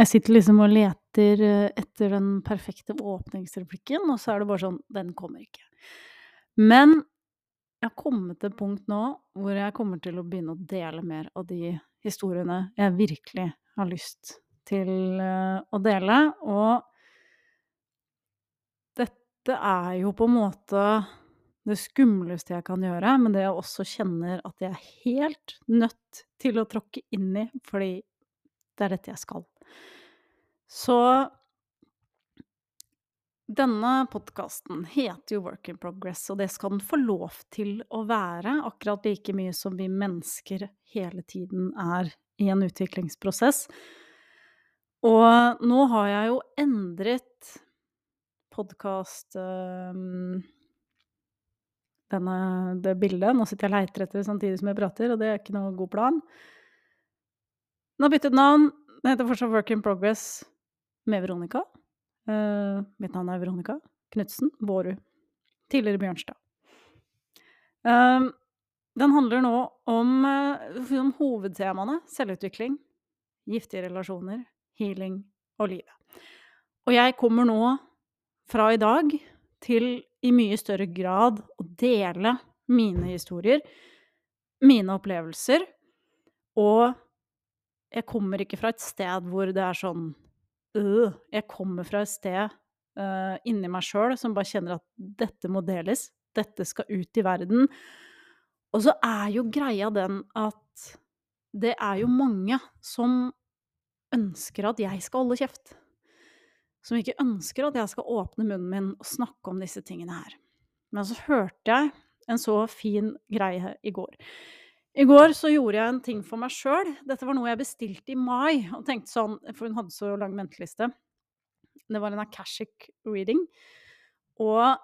Jeg 0.00 0.08
sitter 0.08 0.32
liksom 0.32 0.62
og 0.64 0.70
leter 0.72 1.40
eh, 1.44 1.66
etter 1.76 2.14
den 2.14 2.28
perfekte 2.44 2.94
åpningsreplikken, 2.96 4.06
og 4.08 4.16
så 4.20 4.32
er 4.32 4.40
det 4.40 4.48
bare 4.48 4.62
sånn 4.62 4.78
Den 4.88 5.10
kommer 5.16 5.42
ikke. 5.44 5.66
Men 6.56 7.02
jeg 7.80 7.90
har 7.90 7.96
kommet 8.00 8.40
til 8.40 8.48
et 8.48 8.56
punkt 8.56 8.88
nå 8.88 9.00
hvor 9.36 9.56
jeg 9.56 9.74
kommer 9.76 10.00
til 10.00 10.20
å 10.20 10.24
begynne 10.24 10.54
å 10.56 10.68
dele 10.72 11.04
mer 11.04 11.28
av 11.36 11.44
de 11.48 11.74
historiene 12.04 12.58
jeg 12.80 12.96
virkelig 12.96 13.46
har 13.76 13.90
lyst 13.90 14.38
til 14.68 15.20
eh, 15.20 15.60
å 15.60 15.82
dele. 15.84 16.18
Og 16.48 16.80
dette 18.96 19.60
er 19.60 19.92
jo 20.00 20.16
på 20.16 20.28
en 20.30 20.36
måte 20.38 20.88
det 21.68 21.76
skumleste 21.76 22.56
jeg 22.56 22.64
kan 22.72 22.88
gjøre, 22.88 23.18
men 23.20 23.36
det 23.36 23.44
jeg 23.44 23.52
også 23.52 23.84
kjenner 23.84 24.40
at 24.48 24.64
jeg 24.64 24.72
er 24.72 24.90
helt 25.04 25.58
nødt 25.68 26.24
til 26.40 26.56
å 26.56 26.68
tråkke 26.68 27.04
inn 27.12 27.34
i, 27.36 27.48
fordi 27.68 27.98
det 28.00 28.88
er 28.88 28.96
dette 28.96 29.12
jeg 29.12 29.26
skal. 29.28 29.49
Så 30.70 30.98
denne 33.50 34.06
podkasten 34.12 34.84
heter 34.84 35.34
jo 35.34 35.40
Work 35.48 35.72
in 35.72 35.78
progress, 35.82 36.22
og 36.30 36.38
det 36.38 36.50
skal 36.54 36.76
den 36.76 36.84
få 36.86 37.00
lov 37.00 37.40
til 37.50 37.80
å 37.90 38.04
være, 38.06 38.60
akkurat 38.68 39.08
like 39.08 39.34
mye 39.34 39.54
som 39.56 39.74
vi 39.78 39.88
mennesker 39.90 40.68
hele 40.94 41.24
tiden 41.26 41.72
er 41.74 42.12
i 42.38 42.46
en 42.52 42.62
utviklingsprosess. 42.62 43.64
Og 45.08 45.66
nå 45.66 45.80
har 45.90 46.08
jeg 46.12 46.30
jo 46.30 46.38
endret 46.60 47.52
podkast 48.54 49.34
um, 49.40 50.38
denne, 52.12 52.38
det 52.84 52.94
bildet. 53.00 53.34
Nå 53.34 53.46
sitter 53.48 53.66
jeg 53.66 53.72
og 53.72 53.78
leiter 53.78 54.04
etter 54.04 54.20
det 54.20 54.26
samtidig 54.28 54.60
som 54.60 54.70
jeg 54.70 54.78
prater, 54.78 55.14
og 55.14 55.18
det 55.18 55.30
er 55.30 55.40
ikke 55.40 55.56
noe 55.56 55.72
god 55.78 55.92
plan. 55.94 56.20
Den 57.96 58.06
har 58.06 58.14
byttet 58.14 58.36
navn. 58.36 58.70
Den 59.02 59.14
heter 59.14 59.28
fortsatt 59.28 59.50
Work 59.50 59.70
in 59.70 59.82
Progress 59.82 60.44
med 61.08 61.22
Veronica. 61.22 61.62
Uh, 62.28 62.84
mitt 63.00 63.14
navn 63.16 63.30
er 63.32 63.40
Veronica 63.40 63.78
Knutsen 64.12 64.50
Bårud. 64.60 64.98
Tidligere 65.72 66.02
Bjørnstad. 66.02 66.36
Uh, 67.86 68.28
den 69.00 69.14
handler 69.16 69.40
nå 69.40 69.54
om, 69.88 70.12
uh, 70.26 70.92
om 71.00 71.14
hovedtemaene 71.16 72.00
selvutvikling, 72.12 72.76
giftige 73.48 73.86
relasjoner, 73.88 74.44
healing 74.76 75.22
og 75.60 75.72
livet. 75.72 76.20
Og 76.84 76.96
jeg 76.96 77.16
kommer 77.16 77.48
nå 77.48 77.74
fra 78.50 78.68
i 78.74 78.80
dag 78.80 79.14
til 79.64 79.92
i 80.20 80.32
mye 80.34 80.58
større 80.60 80.90
grad 80.92 81.40
å 81.40 81.64
dele 81.80 82.36
mine 82.68 83.14
historier, 83.14 83.62
mine 84.60 84.92
opplevelser, 84.98 85.64
og 86.60 86.92
jeg 87.90 88.06
kommer 88.08 88.42
ikke 88.42 88.58
fra 88.60 88.72
et 88.74 88.82
sted 88.82 89.26
hvor 89.30 89.50
det 89.54 89.62
er 89.64 89.76
sånn 89.76 90.12
øh, 90.78 91.10
Jeg 91.32 91.46
kommer 91.50 91.86
fra 91.88 92.04
et 92.04 92.12
sted 92.12 92.52
uh, 93.00 93.36
inni 93.48 93.70
meg 93.70 93.82
sjøl 93.86 94.14
som 94.20 94.36
bare 94.36 94.48
kjenner 94.50 94.78
at 94.78 94.86
dette 94.96 95.50
må 95.50 95.62
deles, 95.66 96.08
dette 96.36 96.66
skal 96.68 96.86
ut 96.90 97.18
i 97.18 97.26
verden. 97.26 97.66
Og 98.70 98.84
så 98.86 98.94
er 99.02 99.32
jo 99.34 99.48
greia 99.50 99.90
den 99.90 100.22
at 100.38 100.86
det 101.50 101.74
er 101.74 102.02
jo 102.04 102.10
mange 102.10 102.60
som 102.78 103.32
ønsker 104.14 104.70
at 104.70 104.82
jeg 104.82 105.02
skal 105.02 105.24
holde 105.24 105.40
kjeft 105.42 105.74
som 106.84 106.98
ikke 106.98 107.18
ønsker 107.20 107.68
at 107.68 107.76
jeg 107.76 107.92
skal 107.92 108.08
åpne 108.20 108.46
munnen 108.46 108.70
min 108.70 108.92
og 108.96 109.08
snakke 109.08 109.52
om 109.52 109.60
disse 109.60 109.82
tingene 109.86 110.16
her. 110.16 110.36
Men 110.94 111.06
så 111.06 111.18
hørte 111.26 111.68
jeg 111.68 111.90
en 112.30 112.40
så 112.40 112.56
fin 112.70 113.12
greie 113.32 113.74
i 113.82 113.92
går. 113.94 114.16
I 114.98 115.06
går 115.06 115.36
så 115.38 115.52
gjorde 115.52 115.78
jeg 115.78 115.92
en 115.92 116.00
ting 116.02 116.22
for 116.26 116.40
meg 116.42 116.50
sjøl. 116.50 116.88
Dette 117.06 117.26
var 117.26 117.36
noe 117.38 117.50
jeg 117.52 117.60
bestilte 117.60 118.10
i 118.10 118.18
mai. 118.18 118.66
og 118.74 118.82
tenkte 118.86 119.12
sånn, 119.12 119.38
For 119.54 119.68
hun 119.68 119.76
hadde 119.78 119.94
så 119.94 120.16
lang 120.18 120.34
venteliste. 120.34 120.90
Det 121.90 122.00
var 122.02 122.12
en 122.14 122.22
Akashic 122.22 122.90
reading. 123.06 123.44
Og 124.42 124.78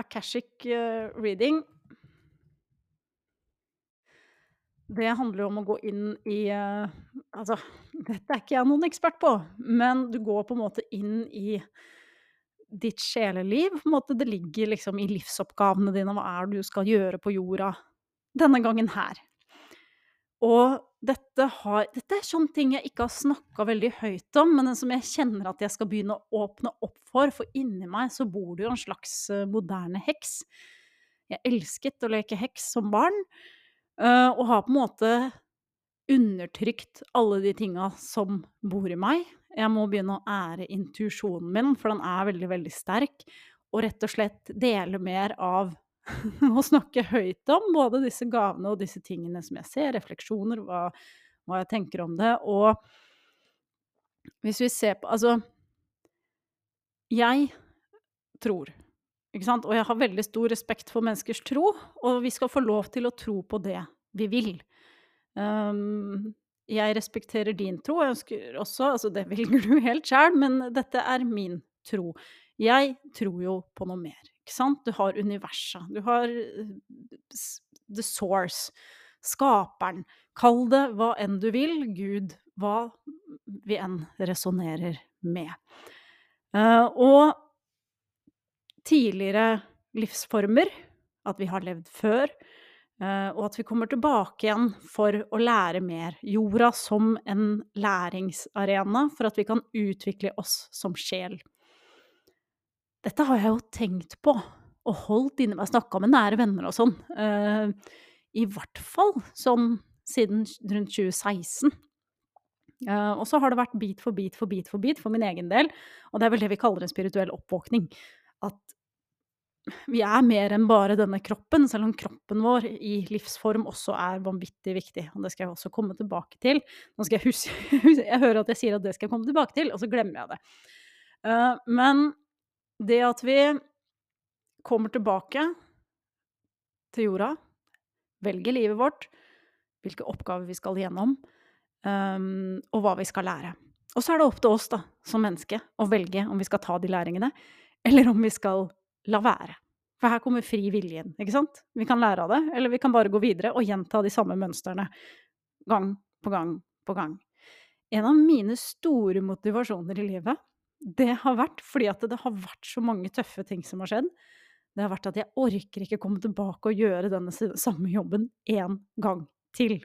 Akashic 0.00 0.64
uh, 0.66 1.12
reading 1.20 1.60
Det 4.90 5.10
handler 5.12 5.44
jo 5.44 5.48
om 5.50 5.58
å 5.60 5.66
gå 5.68 5.76
inn 5.86 6.06
i 6.24 6.38
uh, 6.48 6.88
Altså, 7.36 7.58
dette 7.92 8.24
er 8.32 8.40
ikke 8.40 8.56
jeg 8.56 8.66
noen 8.66 8.86
ekspert 8.88 9.20
på, 9.22 9.34
men 9.60 10.08
du 10.10 10.18
går 10.24 10.48
på 10.48 10.56
en 10.56 10.62
måte 10.64 10.82
inn 10.96 11.20
i 11.28 11.60
ditt 12.70 13.02
sjeleliv. 13.02 13.76
På 13.76 13.86
en 13.86 13.94
måte, 13.94 14.16
det 14.18 14.26
ligger 14.26 14.72
liksom 14.72 14.98
i 14.98 15.06
livsoppgavene 15.10 15.94
dine, 15.94 16.14
hva 16.16 16.24
er 16.32 16.48
det 16.48 16.62
du 16.62 16.66
skal 16.66 16.88
gjøre 16.88 17.20
på 17.22 17.34
jorda 17.36 17.70
denne 18.36 18.60
gangen 18.64 18.90
her. 18.94 19.18
Og 20.44 20.78
dette, 21.00 21.46
har, 21.62 21.86
dette 21.94 22.16
er 22.16 22.24
sånne 22.24 22.52
ting 22.56 22.74
jeg 22.76 22.90
ikke 22.90 23.06
har 23.06 23.12
snakka 23.12 23.64
veldig 23.68 23.90
høyt 24.00 24.40
om, 24.40 24.52
men 24.58 24.72
som 24.76 24.92
jeg 24.92 25.08
kjenner 25.08 25.50
at 25.50 25.62
jeg 25.64 25.72
skal 25.72 25.88
begynne 25.88 26.16
å 26.16 26.44
åpne 26.44 26.72
opp 26.84 26.98
for, 27.08 27.32
for 27.34 27.48
inni 27.56 27.88
meg 27.90 28.12
så 28.12 28.26
bor 28.28 28.52
det 28.56 28.66
jo 28.66 28.74
en 28.74 28.80
slags 28.80 29.14
eh, 29.32 29.46
moderne 29.48 30.00
heks. 30.04 30.42
Jeg 31.30 31.42
elsket 31.46 32.04
å 32.04 32.12
leke 32.12 32.38
heks 32.38 32.72
som 32.74 32.90
barn. 32.92 33.16
Uh, 34.00 34.32
og 34.32 34.46
har 34.48 34.62
på 34.64 34.72
en 34.72 34.78
måte 34.78 35.08
undertrykt 36.10 37.02
alle 37.14 37.42
de 37.44 37.52
tinga 37.54 37.90
som 38.00 38.40
bor 38.64 38.88
i 38.90 38.96
meg. 38.98 39.26
Jeg 39.56 39.70
må 39.72 39.84
begynne 39.90 40.16
å 40.16 40.24
ære 40.30 40.68
intuisjonen 40.72 41.50
min, 41.52 41.74
for 41.76 41.92
den 41.92 42.00
er 42.06 42.28
veldig, 42.30 42.48
veldig 42.50 42.72
sterk. 42.72 43.26
Og 43.70 43.84
rett 43.84 44.06
og 44.06 44.12
slett 44.12 44.52
dele 44.56 44.98
mer 45.02 45.36
av 45.36 45.74
å 46.58 46.64
snakke 46.64 47.04
høyt 47.10 47.52
om 47.52 47.70
både 47.74 48.02
disse 48.04 48.26
gavene 48.30 48.72
og 48.72 48.80
disse 48.82 49.02
tingene 49.04 49.42
som 49.44 49.58
jeg 49.60 49.70
ser, 49.70 49.92
refleksjoner, 49.96 50.62
hva, 50.66 50.88
hva 51.48 51.62
jeg 51.62 51.70
tenker 51.70 52.04
om 52.04 52.16
det. 52.18 52.34
Og 52.44 52.74
hvis 54.44 54.60
vi 54.62 54.70
ser 54.72 55.00
på 55.00 55.10
Altså, 55.10 55.38
jeg 57.10 57.48
tror 58.40 58.70
ikke 59.30 59.46
sant? 59.46 59.66
Og 59.68 59.76
jeg 59.76 59.86
har 59.86 59.98
veldig 59.98 60.24
stor 60.26 60.50
respekt 60.50 60.90
for 60.90 61.06
menneskers 61.06 61.42
tro, 61.46 61.70
og 62.02 62.22
vi 62.24 62.32
skal 62.34 62.50
få 62.50 62.62
lov 62.64 62.90
til 62.94 63.06
å 63.06 63.14
tro 63.14 63.36
på 63.46 63.60
det 63.62 63.78
vi 64.18 64.26
vil. 64.30 64.52
Um, 65.38 66.32
jeg 66.70 66.94
respekterer 66.98 67.54
din 67.54 67.78
tro, 67.82 68.00
jeg 68.02 68.14
ønsker 68.16 68.58
også 68.58 68.88
Altså, 68.92 69.10
det 69.14 69.28
velger 69.30 69.62
du 69.62 69.78
helt 69.82 70.06
sjæl, 70.06 70.34
men 70.38 70.58
dette 70.74 71.02
er 71.02 71.26
min 71.26 71.60
tro. 71.86 72.14
Jeg 72.60 72.96
tror 73.16 73.38
jo 73.42 73.56
på 73.78 73.86
noe 73.88 73.98
mer, 74.00 74.29
ikke 74.50 74.58
sant? 74.58 74.82
Du 74.82 74.90
har 74.98 75.18
universet. 75.18 75.86
Du 75.94 76.02
har 76.02 76.26
eh, 76.26 76.74
the 77.86 78.02
source. 78.02 78.74
Skaperen. 79.22 80.02
Kall 80.34 80.64
det 80.72 80.88
hva 80.98 81.12
enn 81.20 81.38
du 81.42 81.50
vil. 81.54 81.84
Gud. 81.94 82.34
Hva 82.58 82.90
vi 83.46 83.78
enn 83.78 84.02
resonnerer 84.18 84.98
med. 85.22 85.54
Uh, 86.50 86.90
og 86.98 87.36
tidligere 88.86 89.60
livsformer, 89.94 90.66
at 91.28 91.38
vi 91.38 91.46
har 91.50 91.62
levd 91.62 91.86
før, 91.92 92.30
eh, 93.02 93.28
og 93.34 93.42
at 93.50 93.58
vi 93.58 93.66
kommer 93.68 93.90
tilbake 93.90 94.46
igjen 94.48 94.70
for 94.88 95.14
å 95.14 95.40
lære 95.40 95.82
mer. 95.84 96.16
Jorda 96.24 96.70
som 96.74 97.12
en 97.28 97.60
læringsarena 97.76 99.06
for 99.16 99.28
at 99.28 99.38
vi 99.38 99.46
kan 99.46 99.62
utvikle 99.76 100.32
oss 100.40 100.64
som 100.74 100.96
sjel. 100.98 101.36
Dette 103.06 103.24
har 103.26 103.40
jeg 103.40 103.52
jo 103.52 103.60
tenkt 103.72 104.18
på 104.24 104.34
og 104.90 104.96
holdt 105.06 105.42
inni 105.44 105.56
meg, 105.56 105.68
snakka 105.68 106.00
med 106.02 106.12
nære 106.12 106.38
venner 106.40 106.68
og 106.68 106.74
sånn. 106.74 106.94
Eh, 107.16 107.70
I 108.40 108.44
hvert 108.48 108.80
fall 108.80 109.14
sånn 109.36 109.74
siden 110.08 110.44
rundt 110.72 110.92
2016. 110.96 111.72
Uh, 112.88 113.12
og 113.20 113.26
så 113.28 113.36
har 113.42 113.52
det 113.52 113.58
vært 113.60 113.76
bit 113.76 113.98
for 114.00 114.16
bit 114.16 114.38
for 114.40 114.48
bit 114.48 114.68
for 114.70 114.80
bit 114.80 115.00
for 115.02 115.12
min 115.12 115.24
egen 115.26 115.50
del. 115.52 115.68
Og 116.10 116.20
det 116.20 116.26
er 116.26 116.32
vel 116.32 116.44
det 116.44 116.48
vi 116.54 116.60
kaller 116.60 116.86
en 116.86 116.90
spirituell 116.90 117.32
oppvåkning 117.34 117.90
at 118.46 118.56
vi 119.92 120.00
er 120.00 120.22
mer 120.24 120.54
enn 120.56 120.64
bare 120.64 120.96
denne 120.96 121.20
kroppen, 121.20 121.66
selv 121.68 121.90
om 121.90 121.92
kroppen 121.92 122.40
vår 122.40 122.64
i 122.72 122.94
livsform 123.12 123.66
også 123.68 123.92
er 123.92 124.22
vanvittig 124.24 124.72
viktig. 124.78 125.04
Og 125.12 125.26
det 125.26 125.34
skal 125.34 125.44
jeg 125.44 125.52
også 125.52 125.72
komme 125.74 125.96
tilbake 125.98 126.40
til. 126.40 126.62
Nå 126.96 127.04
skal 127.04 127.20
jeg 127.20 127.28
huske 127.28 127.82
Jeg 128.00 128.22
hører 128.22 128.40
at 128.40 128.54
jeg 128.54 128.62
sier 128.62 128.78
at 128.78 128.86
det 128.86 128.96
skal 128.96 129.06
jeg 129.06 129.12
komme 129.12 129.28
tilbake 129.28 129.56
til, 129.58 129.68
og 129.74 129.82
så 129.82 129.90
glemmer 129.92 130.22
jeg 130.22 130.32
det. 130.32 130.40
Uh, 131.28 131.60
men 131.68 132.06
det 132.80 133.00
at 133.04 133.22
vi 133.24 133.38
kommer 134.64 134.92
tilbake 134.92 135.44
til 136.94 137.10
jorda, 137.10 137.34
velger 138.24 138.56
livet 138.56 138.78
vårt, 138.78 139.08
hvilke 139.84 140.06
oppgaver 140.08 140.48
vi 140.48 140.56
skal 140.56 140.78
gjennom, 140.80 141.14
um, 141.86 142.58
og 142.72 142.84
hva 142.84 142.96
vi 142.98 143.06
skal 143.08 143.28
lære. 143.28 143.54
Og 143.96 144.04
så 144.04 144.14
er 144.14 144.20
det 144.20 144.28
opp 144.28 144.40
til 144.42 144.54
oss 144.54 144.68
da, 144.70 144.82
som 145.06 145.24
menneske 145.24 145.58
å 145.80 145.88
velge 145.90 146.26
om 146.28 146.38
vi 146.38 146.46
skal 146.46 146.62
ta 146.62 146.76
de 146.78 146.90
læringene, 146.90 147.30
eller 147.88 148.10
om 148.12 148.20
vi 148.22 148.30
skal 148.32 148.68
la 149.10 149.22
være. 149.24 149.56
For 150.00 150.12
her 150.12 150.22
kommer 150.24 150.44
fri 150.44 150.70
viljen, 150.72 151.12
ikke? 151.20 151.42
Vi 151.76 151.86
kan 151.88 152.00
lære 152.00 152.24
av 152.24 152.32
det, 152.32 152.42
eller 152.56 152.72
vi 152.72 152.80
kan 152.80 152.92
bare 152.92 153.12
gå 153.12 153.20
videre 153.20 153.52
og 153.52 153.66
gjenta 153.66 154.00
de 154.04 154.12
samme 154.12 154.36
mønstrene 154.40 154.86
gang 155.68 155.92
på 156.24 156.32
gang 156.32 156.54
på 156.88 156.96
gang. 156.96 157.18
En 157.90 158.06
av 158.06 158.16
mine 158.16 158.56
store 158.56 159.20
motivasjoner 159.24 159.98
i 159.98 160.06
livet, 160.06 160.40
det 160.80 161.12
har 161.22 161.38
vært 161.38 161.60
fordi 161.64 161.88
at 161.92 162.04
det 162.08 162.18
har 162.22 162.32
vært 162.32 162.66
så 162.66 162.82
mange 162.84 163.12
tøffe 163.12 163.44
ting 163.46 163.62
som 163.66 163.82
har 163.84 163.92
skjedd. 163.92 164.10
Det 164.76 164.84
har 164.84 164.92
vært 164.92 165.10
at 165.10 165.18
jeg 165.18 165.30
orker 165.40 165.84
ikke 165.84 166.00
komme 166.00 166.22
tilbake 166.22 166.70
og 166.70 166.82
gjøre 166.82 167.10
denne 167.12 167.34
samme 167.34 167.90
jobben 167.92 168.28
én 168.48 168.78
gang 169.02 169.26
til. 169.56 169.80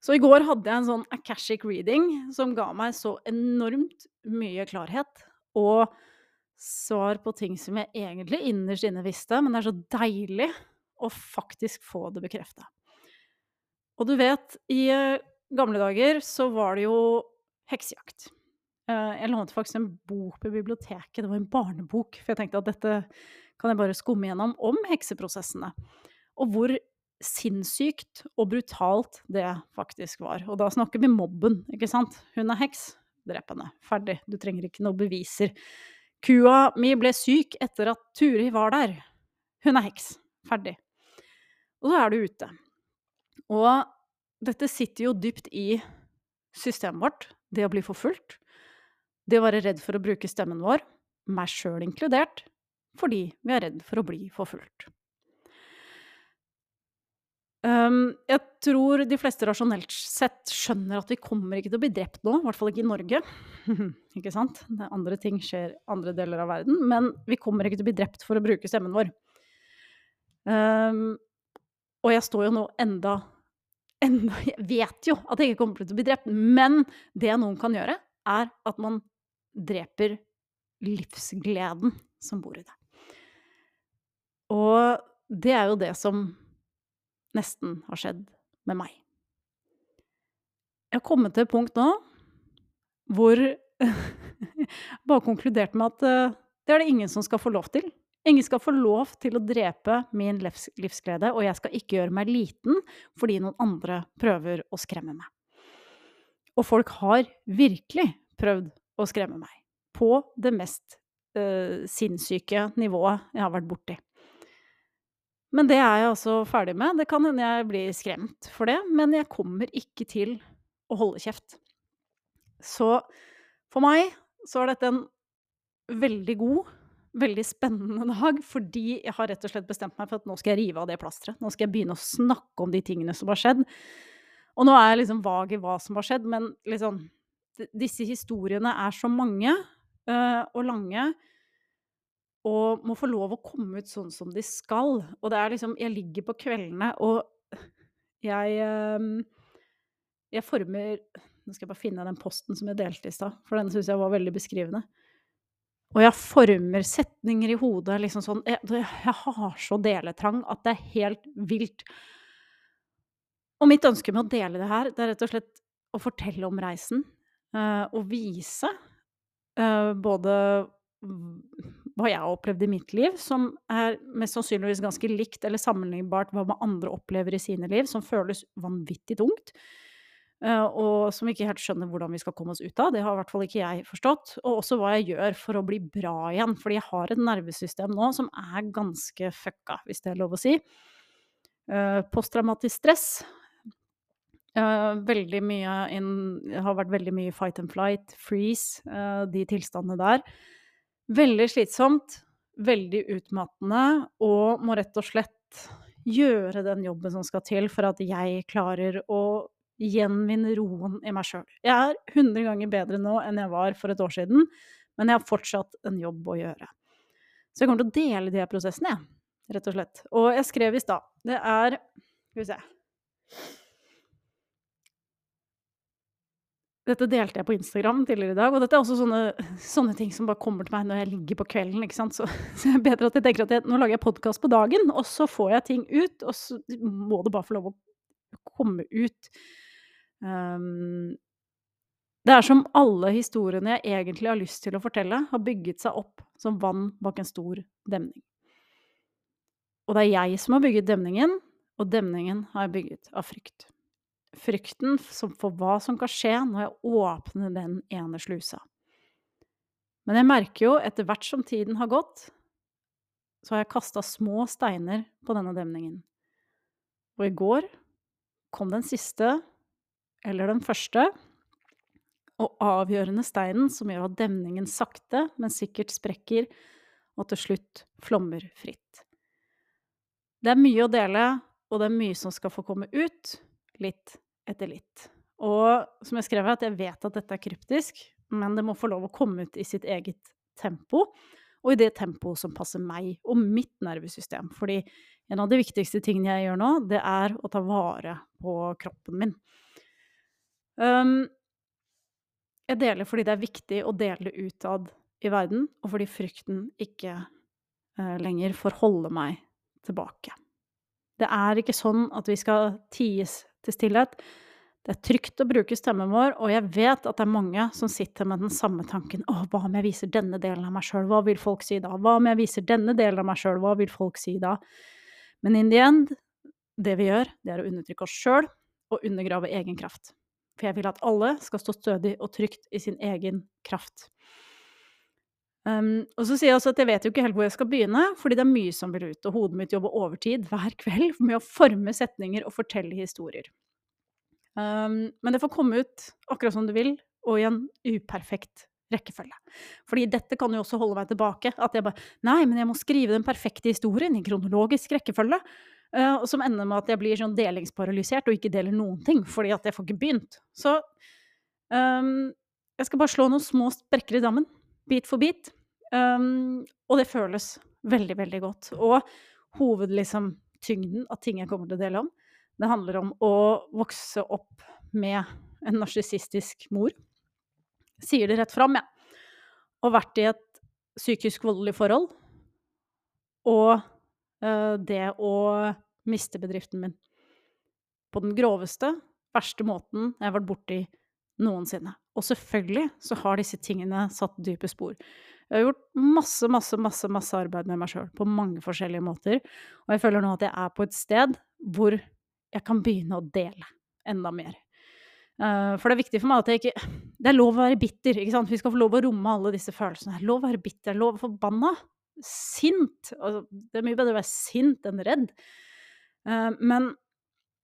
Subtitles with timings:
[0.00, 4.66] Så i går hadde jeg en sånn akashic reading som ga meg så enormt mye
[4.68, 5.24] klarhet
[5.58, 5.90] og
[6.60, 10.48] svar på ting som jeg egentlig innerst inne visste, men det er så deilig
[11.02, 12.64] å faktisk få det bekrefta.
[14.00, 15.18] Og du vet, i eh,
[15.52, 16.96] gamle dager så var det jo
[17.72, 18.30] heksejakt.
[18.86, 22.60] Eh, jeg lånte faktisk en bok på biblioteket, det var en barnebok, for jeg tenkte
[22.60, 22.98] at dette
[23.58, 25.72] kan jeg bare skumme gjennom om hekseprosessene.
[26.36, 26.74] Og hvor
[27.24, 30.44] sinnssykt og brutalt det faktisk var.
[30.46, 32.18] Og da snakker vi mobben, ikke sant.
[32.36, 32.90] Hun er heks,
[33.26, 33.70] drep henne.
[33.84, 34.18] Ferdig.
[34.28, 35.54] Du trenger ikke noe beviser.
[36.24, 38.98] Kua mi ble syk etter at Turi var der.
[39.64, 40.14] Hun er heks.
[40.46, 40.76] Ferdig.
[41.80, 42.50] Og så er du ute.
[43.52, 43.70] Og
[44.44, 45.78] dette sitter jo dypt i
[46.56, 48.38] systemet vårt, det å bli forfulgt.
[49.26, 50.84] Det å være redd for å bruke stemmen vår,
[51.34, 52.44] meg sjøl inkludert,
[53.00, 54.86] fordi vi er redd for å bli forfulgt.
[57.66, 62.20] Jeg tror de fleste rasjonelt sett skjønner at vi kommer ikke til å bli drept
[62.26, 63.20] nå, i hvert fall ikke i Norge.
[64.18, 64.60] ikke sant?
[64.86, 67.96] andre ting skjer i andre deler av verden, men vi kommer ikke til å bli
[67.98, 69.10] drept for å bruke stemmen vår.
[72.06, 73.16] Og jeg står jo nå enda,
[74.04, 76.84] enda Jeg vet jo at jeg ikke kommer til å bli drept, men
[77.18, 79.00] det noen kan gjøre, er at man
[79.56, 80.18] dreper
[80.84, 82.76] livsgleden som bor i det.
[84.52, 85.00] Og
[85.32, 86.28] det er jo det som
[87.36, 88.22] nesten har skjedd
[88.68, 88.92] med meg.
[90.92, 91.88] Jeg har kommet til et punkt nå
[93.16, 93.38] hvor
[95.08, 96.36] bare konkludert med at uh,
[96.66, 97.86] det er det ingen som skal få lov til.
[98.26, 102.14] Ingen skal få lov til å drepe min livs livsglede, og jeg skal ikke gjøre
[102.16, 102.80] meg liten
[103.20, 105.28] fordi noen andre prøver å skremme meg.
[106.58, 108.08] Og folk har virkelig
[108.40, 109.52] prøvd å skremme meg.
[109.96, 110.98] På det mest
[111.38, 113.96] uh, sinnssyke nivået jeg har vært borti.
[115.56, 116.98] Men det er jeg altså ferdig med.
[117.00, 120.36] Det kan hende jeg blir skremt for det, men jeg kommer ikke til
[120.92, 121.56] å holde kjeft.
[122.62, 122.98] Så
[123.72, 124.10] for meg
[124.46, 125.04] så er dette en
[125.86, 126.72] veldig god,
[127.22, 130.54] veldig spennende dag, fordi jeg har rett og slett bestemt meg for at nå skal
[130.54, 131.40] jeg rive av det plasteret.
[131.40, 133.64] Nå skal jeg begynne å snakke om de tingene som har skjedd.
[134.56, 137.04] Og nå er jeg liksom vag i hva som har skjedd, men liksom
[137.72, 141.06] Disse historiene er så mange uh, og lange
[142.46, 145.00] og må få lov å komme ut sånn som de skal.
[145.18, 147.24] Og det er liksom Jeg ligger på kveldene, og
[148.24, 149.00] jeg uh,
[150.34, 151.00] Jeg former
[151.46, 153.86] Nå skal jeg bare finne den posten som jeg delte i stad, for den syns
[153.86, 154.80] jeg var veldig beskrivende.
[155.94, 160.72] Og jeg former setninger i hodet liksom sånn jeg, jeg har så deletrang at det
[160.72, 161.86] er helt vilt.
[163.62, 165.62] Og mitt ønske med å dele det her, det er rett og slett
[165.94, 167.04] å fortelle om reisen.
[167.56, 170.32] Uh, og vise uh, både
[171.96, 176.34] hva jeg har opplevd i mitt liv, som er mest sannsynligvis ganske likt eller sammenlignbart
[176.36, 179.54] hva andre opplever i sine liv, som føles vanvittig tungt.
[180.44, 182.90] Uh, og som ikke helt skjønner hvordan vi skal komme oss ut av.
[182.92, 184.34] Det har i hvert fall ikke jeg forstått.
[184.42, 186.52] Og også hva jeg gjør for å bli bra igjen.
[186.60, 190.42] Fordi jeg har et nervesystem nå som er ganske fucka, hvis det er lov å
[190.42, 190.58] si.
[192.12, 193.06] Posttraumatisk stress.
[194.56, 196.06] Uh, veldig mye in,
[196.64, 198.80] har vært veldig mye fight and flight, freeze,
[199.32, 200.22] de tilstandene der.
[201.16, 202.22] Veldig slitsomt,
[202.64, 205.66] veldig utmattende, og må rett og slett
[206.06, 209.22] gjøre den jobben som skal til for at jeg klarer å
[209.82, 211.44] gjenvinne roen i meg sjøl.
[211.64, 214.46] Jeg er 100 ganger bedre nå enn jeg var for et år siden,
[214.96, 216.70] men jeg har fortsatt en jobb å gjøre.
[217.52, 220.02] Så jeg kommer til å dele de her prosessene, jeg, rett og slett.
[220.16, 221.76] Og jeg skrev i stad Det er
[222.32, 222.56] Skal vi se
[226.86, 230.12] Dette delte jeg på Instagram tidligere i dag, og dette er også sånne, sånne ting
[230.14, 231.82] som bare kommer til meg når jeg ligger på kvelden.
[231.82, 232.14] ikke sant?
[232.14, 232.28] Så,
[232.58, 234.92] så det er bedre at jeg tenker at jeg, nå lager jeg podkast på dagen,
[234.94, 237.74] og så får jeg ting ut, og så må det bare få lov å
[238.54, 239.30] komme ut.
[240.22, 241.16] Um,
[242.26, 245.98] det er som alle historiene jeg egentlig har lyst til å fortelle, har bygget seg
[245.98, 248.22] opp som vann bak en stor demning.
[249.86, 251.38] Og det er jeg som har bygget demningen,
[251.82, 253.66] og demningen har jeg bygget av frykt
[254.40, 258.60] frykten for hva som kan skje når jeg åpner den ene slusa.
[260.06, 262.28] Men jeg merker jo, etter hvert som tiden har gått,
[263.42, 265.98] så har jeg kasta små steiner på denne demningen.
[267.18, 267.66] Og i går
[268.54, 269.38] kom den siste,
[270.26, 271.08] eller den første,
[272.36, 276.48] og avgjørende steinen som gjør at demningen sakte, men sikkert sprekker,
[277.16, 279.02] og til slutt flommer fritt.
[280.44, 281.24] Det er mye å dele,
[281.72, 283.36] og det er mye som skal få komme ut,
[283.82, 285.08] litt etter litt.
[285.44, 287.98] Og som jeg skrev, at jeg vet at dette er kryptisk,
[288.34, 291.04] men det må få lov å komme ut i sitt eget tempo,
[291.66, 294.48] og i det tempoet som passer meg og mitt nervesystem.
[294.54, 294.78] Fordi
[295.32, 299.18] en av de viktigste tingene jeg gjør nå, det er å ta vare på kroppen
[299.22, 299.34] min.
[300.76, 301.24] Um,
[302.66, 304.88] jeg deler fordi det er viktig å dele utad
[305.24, 309.40] i verden, og fordi frykten ikke uh, lenger får holde meg
[309.86, 310.34] tilbake.
[311.16, 314.16] Det er ikke sånn at vi skal ties til stillhet.
[314.86, 317.90] Det er trygt å bruke stemmen vår, og jeg vet at det er mange som
[317.90, 319.24] sitter med den samme tanken.
[319.26, 321.90] Å, hva om jeg viser denne delen av meg sjøl, hva vil folk si da?
[321.98, 324.54] Hva om jeg viser denne delen av meg sjøl, hva vil folk si da?
[325.42, 326.14] Men in the end,
[326.78, 328.46] det vi gjør, det er å undertrykke oss sjøl
[328.94, 330.12] og undergrave egen kraft.
[330.56, 334.06] For jeg vil at alle skal stå stødig og trygt i sin egen kraft.
[335.66, 337.66] Um, og så sier jeg også at jeg vet jo ikke helt hvor jeg skal
[337.70, 341.18] begynne, fordi det er mye som vil ut, og hodet mitt jobber overtid hver kveld
[341.18, 343.48] med å forme setninger og fortelle historier.
[344.54, 346.94] Um, men det får komme ut akkurat som du vil,
[347.26, 349.34] og i en uperfekt rekkefølge.
[349.90, 351.50] Fordi dette kan jo også holde meg tilbake.
[351.58, 355.40] At jeg bare Nei, men jeg må skrive den perfekte historien i kronologisk rekkefølge.
[355.96, 359.52] Uh, som ender med at jeg blir sånn delingsparalysert og ikke deler noen ting, fordi
[359.54, 360.38] at jeg får ikke begynt.
[360.54, 360.76] Så
[361.74, 362.30] um,
[362.78, 364.46] jeg skal bare slå noen små sprekker i dammen,
[364.90, 365.55] bit for bit.
[365.96, 367.54] Um, og det føles
[367.86, 368.70] veldig, veldig godt.
[368.76, 369.00] Og
[369.60, 370.30] hovedtyngden liksom,
[371.10, 372.10] av ting jeg kommer til å dele om,
[372.56, 373.34] det handler om å
[373.76, 374.64] vokse opp
[374.96, 375.22] med
[375.66, 376.92] en narsissistisk mor.
[378.02, 378.84] Sier det rett fram, jeg.
[378.84, 378.92] Ja.
[379.84, 380.60] Og vært i et
[380.96, 382.08] psykisk voldelig forhold.
[383.46, 385.34] Og uh, det å
[386.08, 386.94] miste bedriften min.
[388.10, 388.94] På den groveste,
[389.36, 390.80] verste måten jeg har vært borti
[391.42, 391.92] noensinne.
[392.16, 394.96] Og selvfølgelig så har disse tingene satt dype spor.
[395.46, 399.40] Jeg har gjort masse, masse, masse, masse arbeid med meg sjøl på mange forskjellige måter.
[399.86, 401.36] Og jeg føler nå at jeg er på et sted
[401.76, 403.68] hvor jeg kan begynne å dele
[404.06, 404.54] enda mer.
[405.36, 406.86] Uh, for det er viktig for meg at jeg ikke
[407.20, 408.16] Det er lov å være bitter.
[408.22, 408.48] ikke sant?
[408.48, 410.16] Vi skal få lov å romme alle disse følelsene.
[410.16, 411.72] Det er lov å være bitter, er lov å forbanna.
[412.24, 413.12] Sint.
[413.18, 415.26] Altså, det er mye bedre å være sint enn redd.
[416.26, 416.88] Uh, men,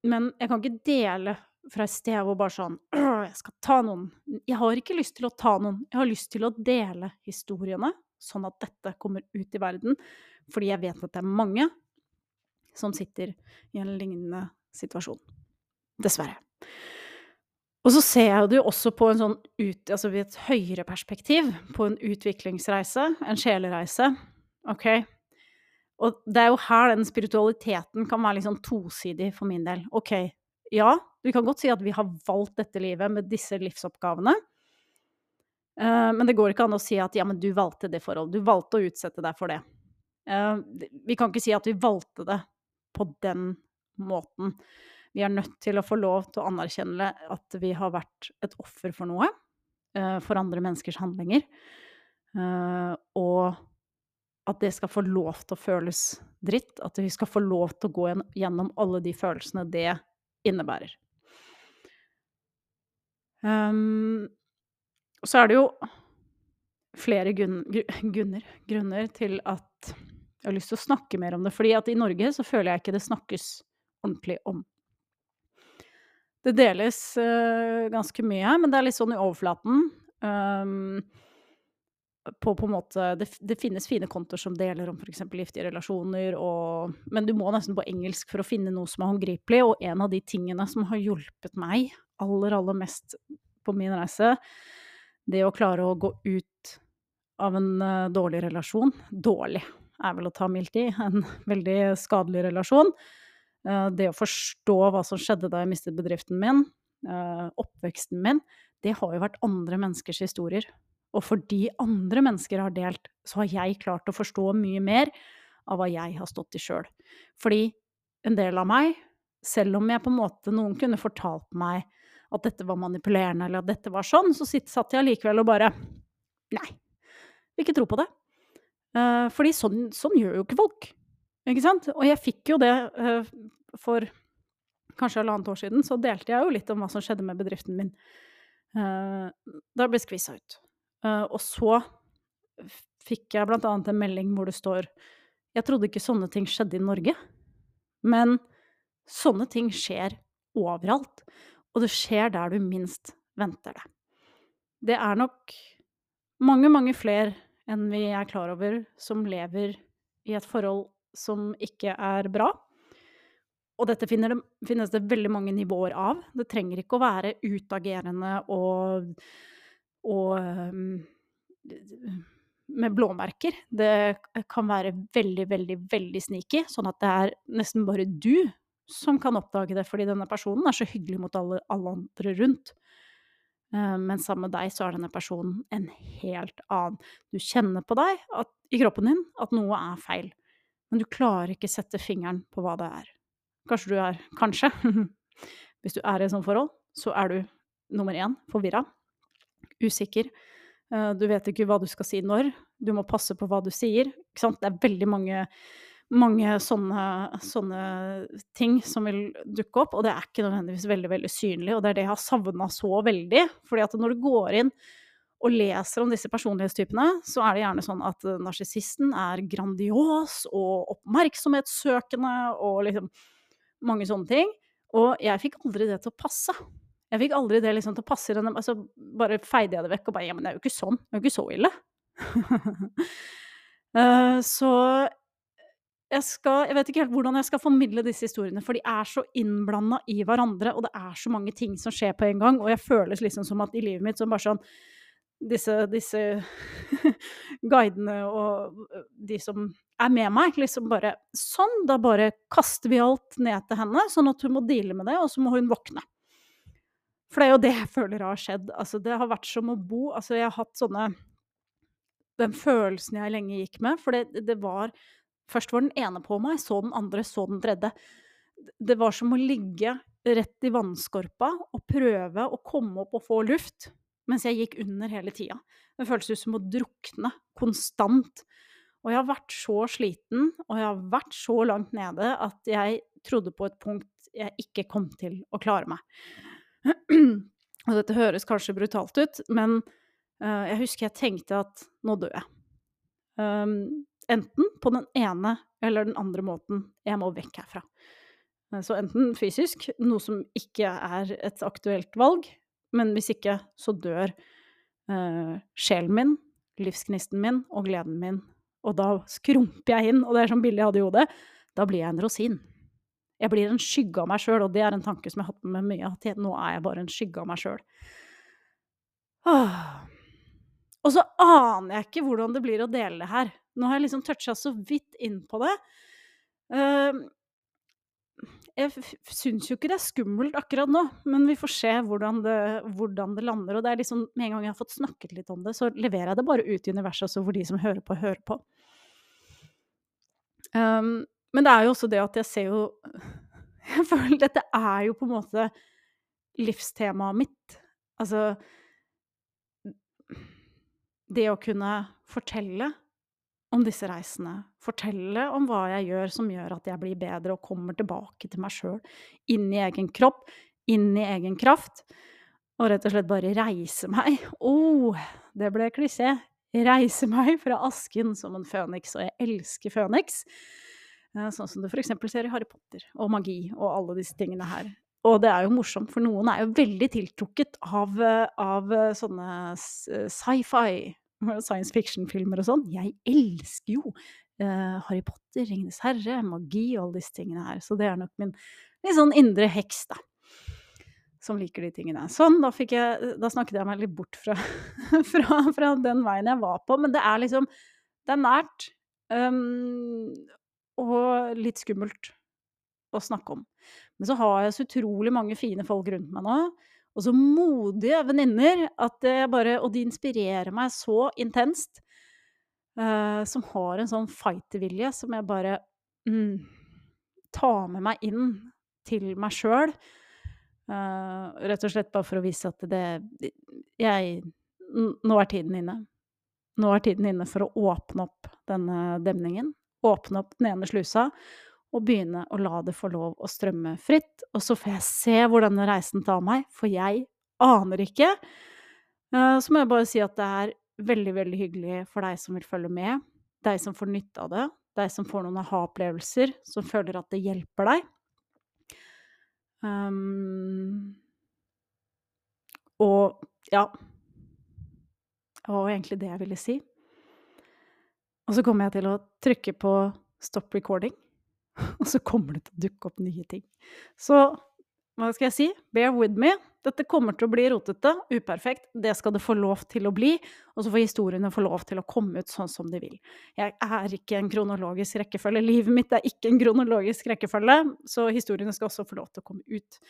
[0.05, 1.37] men, jeg kan ikke dele
[1.71, 2.78] fra et sted hvor bare sånn
[3.28, 4.09] Jeg skal ta noen
[4.49, 5.83] Jeg har ikke lyst til å ta noen.
[5.87, 9.99] Jeg har lyst til å dele historiene, sånn at dette kommer ut i verden.
[10.52, 11.69] Fordi jeg vet at det er mange
[12.76, 13.35] som sitter
[13.73, 15.21] i en lignende situasjon.
[16.02, 16.40] Dessverre.
[17.83, 20.85] Og så ser jeg det jo også på en sånn ut, altså ved et høyere
[20.87, 24.12] perspektiv, på en utviklingsreise, en sjelereise.
[24.71, 24.87] Ok?
[26.02, 29.83] Og det er jo her den spiritualiteten kan være litt sånn tosidig for min del.
[29.95, 30.14] Ok,
[30.75, 34.35] ja, vi kan godt si at vi har valgt dette livet med disse livsoppgavene.
[35.81, 38.35] Uh, men det går ikke an å si at ja, men du valgte det forholdet.
[38.35, 39.61] Du valgte å utsette deg for det.
[40.29, 40.59] Uh,
[41.07, 42.41] vi kan ikke si at vi valgte det
[42.93, 43.52] på den
[44.02, 44.57] måten.
[45.12, 48.57] Vi er nødt til å få lov til å anerkjenne at vi har vært et
[48.61, 49.31] offer for noe.
[49.97, 51.47] Uh, for andre menneskers handlinger.
[52.33, 53.59] Og
[54.49, 56.00] at det skal få lov til å føles
[56.41, 56.81] dritt.
[56.81, 58.07] At vi skal få lov til å gå
[58.41, 59.91] gjennom alle de følelsene det
[60.49, 60.97] innebærer.
[63.43, 64.29] Um,
[65.27, 65.67] så er det jo
[66.99, 69.93] flere gunner, grunner til at
[70.43, 71.55] jeg har lyst til å snakke mer om det.
[71.55, 73.49] fordi at i Norge så føler jeg ikke det snakkes
[74.03, 74.63] ordentlig om.
[76.43, 79.85] Det deles uh, ganske mye, her, men det er litt sånn i overflaten.
[80.23, 81.03] Um,
[82.43, 85.25] på på en måte det, det, finnes fine kontoer som deler om f.eks.
[85.27, 89.13] giftige relasjoner, og, men du må nesten på engelsk for å finne noe som er
[89.13, 89.63] håndgripelig.
[89.67, 93.17] Og en av de tingene som har hjulpet meg aller, aller mest
[93.62, 94.37] på min reise,
[95.29, 96.76] det å klare å gå ut
[97.43, 99.62] av en uh, dårlig relasjon Dårlig
[100.02, 100.88] er vel å ta mildt i.
[100.91, 102.91] En veldig skadelig relasjon.
[103.69, 106.64] Uh, det å forstå hva som skjedde da jeg mistet bedriften min,
[107.09, 108.43] uh, oppveksten min,
[108.83, 110.67] det har jo vært andre menneskers historier.
[111.12, 115.12] Og fordi andre mennesker har delt, så har jeg klart å forstå mye mer
[115.71, 116.88] av hva jeg har stått i sjøl.
[117.43, 117.69] Fordi
[118.26, 118.97] en del av meg,
[119.45, 121.85] selv om jeg på en måte noen kunne fortalt meg
[122.33, 125.73] at dette var manipulerende, eller at dette var sånn, så satt jeg likevel og bare
[126.53, 126.67] Nei,
[127.57, 128.05] vil ikke tro på det.
[128.93, 130.89] Uh, fordi sånn, sånn, gjør jo ikke folk.
[131.49, 131.89] Ikke sant?
[131.95, 133.31] Og jeg fikk jo det uh,
[133.81, 134.05] for
[135.01, 137.79] kanskje halvannet år siden, så delte jeg jo litt om hva som skjedde med bedriften
[137.79, 137.89] min.
[138.77, 139.33] Uh,
[139.73, 140.59] da ble jeg skvisa ut.
[141.05, 141.81] Uh, og så
[143.03, 144.87] fikk jeg blant annet en melding hvor det står
[145.57, 147.12] Jeg trodde ikke sånne ting skjedde i Norge,
[148.09, 148.39] men
[149.11, 150.15] sånne ting skjer
[150.57, 151.25] overalt.
[151.73, 153.87] Og det skjer der du minst venter det.
[154.93, 155.55] Det er nok
[156.43, 157.33] mange, mange flere
[157.71, 159.76] enn vi er klar over, som lever
[160.29, 162.50] i et forhold som ikke er bra.
[163.81, 164.37] Og dette det,
[164.69, 166.21] finnes det veldig mange nivåer av.
[166.37, 169.17] Det trenger ikke å være utagerende og
[170.02, 170.97] og um,
[172.73, 173.55] med blåmerker.
[173.71, 174.17] Det
[174.50, 178.35] kan være veldig, veldig, veldig sneaky, sånn at det er nesten bare du
[178.91, 182.75] som kan oppdage det, fordi denne personen er så hyggelig mot alle, alle andre rundt.
[183.75, 185.89] Eh, men sammen med deg så er denne personen en
[186.21, 186.99] helt annen.
[187.33, 190.31] Du kjenner på deg at, i kroppen din at noe er feil,
[190.91, 193.11] men du klarer ikke sette fingeren på hva det er.
[193.71, 194.73] Kanskje du er Kanskje.
[195.83, 197.39] Hvis du er i et sånt forhold, så er du
[197.97, 198.85] nummer én forvirra,
[199.83, 200.29] usikker.
[200.93, 202.53] Eh, du vet ikke hva du skal si når.
[202.83, 204.12] Du må passe på hva du sier.
[204.37, 205.47] Det er veldig mange
[206.12, 207.04] mange sånne,
[207.40, 207.83] sånne,
[208.57, 211.76] ting som vil dukke opp, og det er ikke nødvendigvis veldig veldig synlig.
[211.76, 213.47] Og det er det jeg har savna så veldig.
[213.69, 214.73] fordi at når du går inn
[215.42, 220.92] og leser om disse personlighetstypene, så er det gjerne sånn at narsissisten er grandios og
[220.97, 223.09] oppmerksomhetssøkende og liksom
[223.88, 224.52] mange sånne ting.
[224.95, 226.54] Og jeg fikk aldri det til å passe.
[227.12, 228.75] Jeg fikk aldri det liksom til å passe altså
[229.21, 231.00] Bare feide jeg det vekk og bare Ja, men det er jo ikke sånn.
[231.00, 231.73] Det er jo ikke så ille.
[233.97, 234.71] uh, så
[236.12, 239.09] jeg, skal, jeg vet ikke helt hvordan jeg skal formidle disse historiene, for de er
[239.09, 242.59] så innblanda i hverandre, og det er så mange ting som skjer på en gang,
[242.61, 244.64] og jeg føles liksom som at i livet mitt som bare sånn
[245.42, 246.19] Disse, disse
[247.73, 248.76] guidene og
[249.26, 249.64] de som
[249.99, 254.31] er med meg, liksom bare Sånn, da bare kaster vi alt ned til henne, sånn
[254.31, 256.04] at hun må deale med det, og så må hun våkne.
[257.33, 258.71] For det er jo det jeg føler har skjedd.
[258.71, 261.09] Altså, det har vært som å bo Altså, jeg har hatt sånne
[262.38, 264.95] Den følelsen jeg lenge gikk med, for det, det var
[265.51, 267.93] Først var den ene på meg, så den andre, så den tredje.
[268.79, 273.41] Det var som å ligge rett i vannskorpa og prøve å komme opp og få
[273.49, 273.91] luft,
[274.31, 275.59] mens jeg gikk under hele tida.
[275.99, 278.45] Det føltes ut som å drukne konstant.
[279.03, 283.03] Og jeg har vært så sliten, og jeg har vært så langt nede at jeg
[283.27, 286.01] trodde på et punkt jeg ikke kom til å klare meg.
[287.91, 292.37] Og dette høres kanskje brutalt ut, men uh, jeg husker jeg tenkte at nå dør
[292.39, 292.47] jeg.
[293.43, 296.87] Um, enten på den ene eller den andre måten.
[297.07, 297.83] Jeg må vekk herfra.
[298.73, 302.49] Eh, så enten fysisk, noe som ikke er et aktuelt valg,
[302.97, 306.35] men hvis ikke, så dør eh, sjelen min,
[306.83, 308.43] livsgnisten min og gleden min.
[308.82, 311.26] Og da skrumper jeg inn, og det er sånn bilde jeg hadde i hodet,
[311.78, 312.61] da blir jeg en rosin.
[313.43, 315.54] Jeg blir en skygge av meg sjøl, og det er en tanke som jeg har
[315.54, 317.80] hatt med mye, at nå er jeg bare en skygge av meg sjøl.
[321.02, 323.50] Og så aner jeg ikke hvordan det blir å dele det her.
[323.76, 325.73] Nå har jeg liksom toucha så vidt inn på det.
[326.73, 327.23] Uh,
[328.73, 328.89] jeg
[329.28, 332.58] syns jo ikke det er skummelt akkurat nå, men vi får se hvordan det,
[332.97, 333.78] hvordan det, lander.
[333.78, 335.91] Og det er liksom, med en gang jeg har fått snakket litt om det, så
[335.93, 338.58] leverer jeg det bare ut i universet, så hvor de som hører på, hører på.
[340.73, 341.15] Um,
[341.52, 342.82] men det er jo også det at jeg ser jo
[343.93, 345.67] Jeg føler dette er jo på en måte
[346.63, 347.78] livstemaet mitt.
[348.23, 348.54] Altså
[351.26, 351.97] Det å kunne
[352.30, 352.93] fortelle
[353.73, 354.58] om disse reisene.
[354.82, 358.63] Fortelle om hva jeg gjør som gjør at jeg blir bedre og kommer tilbake til
[358.63, 359.00] meg sjøl.
[359.52, 360.45] Inn i egen kropp,
[360.91, 362.04] inn i egen kraft.
[362.80, 364.41] Og rett og slett bare reise meg.
[364.61, 365.17] oh,
[365.56, 366.35] det ble klisjé.
[366.73, 370.43] Reise meg fra asken som en føniks, og jeg elsker føniks.
[371.37, 372.13] Eh, sånn som du f.eks.
[372.32, 374.89] ser i Harry Potter og magi og alle disse tingene her.
[375.28, 379.13] Og det er jo morsomt, for noen er jo veldig tiltrukket av, eh, av eh,
[379.17, 381.13] sånne sci-fi
[381.65, 382.85] science fiction-filmer og sånn.
[382.93, 387.81] Jeg elsker jo uh, Harry Potter, Ringenes herre, magi og alle disse tingene her.
[387.85, 388.52] Så det er nok min
[389.02, 390.19] litt sånn indre heks, da.
[391.43, 392.28] Som liker de tingene.
[392.31, 394.55] Sånn, da, jeg, da snakket jeg meg litt bort fra,
[395.33, 397.00] fra, fra, den veien jeg var på.
[397.02, 397.67] Men det er liksom
[398.23, 398.93] Det er nært.
[399.33, 400.31] Um,
[401.00, 402.31] og litt skummelt
[403.13, 403.65] å snakke om.
[404.21, 406.57] Men så har jeg så utrolig mange fine folk rundt meg nå
[407.13, 412.01] og så modige venninner at jeg bare Og de inspirerer meg så intenst.
[412.93, 415.79] Uh, som har en sånn fightervilje som jeg bare
[416.29, 416.59] mm,
[417.57, 418.51] tar med meg inn
[419.09, 419.95] til meg sjøl.
[420.93, 423.23] Uh, rett og slett bare for å vise at det
[424.03, 424.43] Jeg
[424.93, 425.95] Nå er tiden inne.
[426.85, 429.71] Nå er tiden inne for å åpne opp denne demningen.
[430.05, 431.31] Åpne opp den ene slusa
[431.93, 434.45] og begynne å la det få lov å strømme fritt.
[434.57, 437.26] Og så får jeg se hvor denne reisen tar meg, for jeg
[437.63, 438.31] aner ikke.
[439.33, 440.75] Eh, så må jeg bare si at det er
[441.13, 443.23] veldig, veldig hyggelig for deg som vil følge med,
[443.67, 444.67] deg som får nytte av det,
[444.99, 448.09] deg som får noen aha-opplevelser, som føler at det hjelper deg.
[449.83, 451.17] Um,
[453.02, 453.41] og
[453.73, 453.89] ja
[455.59, 456.76] Det var egentlig det jeg ville si.
[458.47, 459.93] Og så kommer jeg til å trykke på
[460.43, 461.15] stop recording.
[462.00, 463.65] og så kommer det til å dukke opp nye ting.
[464.21, 464.45] Så
[465.21, 465.67] hva skal jeg si?
[465.93, 466.54] Bear with me.
[466.82, 468.89] Dette kommer til å bli rotete, uperfekt.
[468.97, 470.32] Det skal det få lov til å bli.
[470.75, 473.19] Og så får historiene få lov til å komme ut sånn som de vil.
[473.61, 475.63] Jeg er ikke en kronologisk rekkefølge.
[475.63, 477.76] Livet mitt er ikke en kronologisk rekkefølge,
[478.08, 480.00] så historiene skal også få lov til å komme ut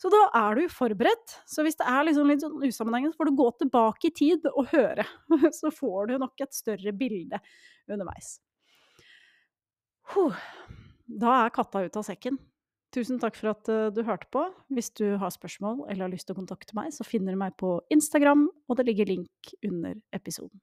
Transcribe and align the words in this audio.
Så 0.00 0.08
da 0.10 0.22
er 0.34 0.56
du 0.56 0.72
forberedt. 0.72 1.34
Så 1.46 1.62
hvis 1.66 1.76
det 1.78 1.86
er 1.86 2.06
liksom 2.08 2.30
litt 2.30 2.42
sånn 2.42 2.62
usammenhengende, 2.64 3.12
så 3.12 3.20
får 3.20 3.28
du 3.28 3.38
gå 3.38 3.50
tilbake 3.60 4.08
i 4.08 4.14
tid 4.22 4.48
og 4.54 4.72
høre. 4.72 5.04
Så 5.60 5.70
får 5.70 6.10
du 6.10 6.16
nok 6.18 6.42
et 6.42 6.56
større 6.56 6.94
bilde 6.96 7.38
underveis. 7.86 8.38
Da 11.06 11.44
er 11.44 11.54
katta 11.54 11.84
ut 11.84 11.98
av 11.98 12.06
sekken. 12.06 12.38
Tusen 12.92 13.20
takk 13.20 13.38
for 13.38 13.54
at 13.54 13.70
eh, 13.72 13.88
du 13.94 14.02
hørte 14.04 14.28
på. 14.32 14.44
Hvis 14.72 14.92
du 14.98 15.16
har 15.20 15.32
spørsmål 15.32 15.86
eller 15.86 16.06
har 16.06 16.12
lyst 16.12 16.28
til 16.28 16.36
å 16.36 16.40
kontakte 16.42 16.76
meg, 16.76 16.92
så 16.92 17.06
finner 17.08 17.32
du 17.32 17.40
meg 17.40 17.56
på 17.60 17.78
Instagram, 17.94 18.46
og 18.68 18.78
det 18.78 18.86
ligger 18.90 19.08
link 19.08 19.54
under 19.64 19.96
episoden. 20.12 20.60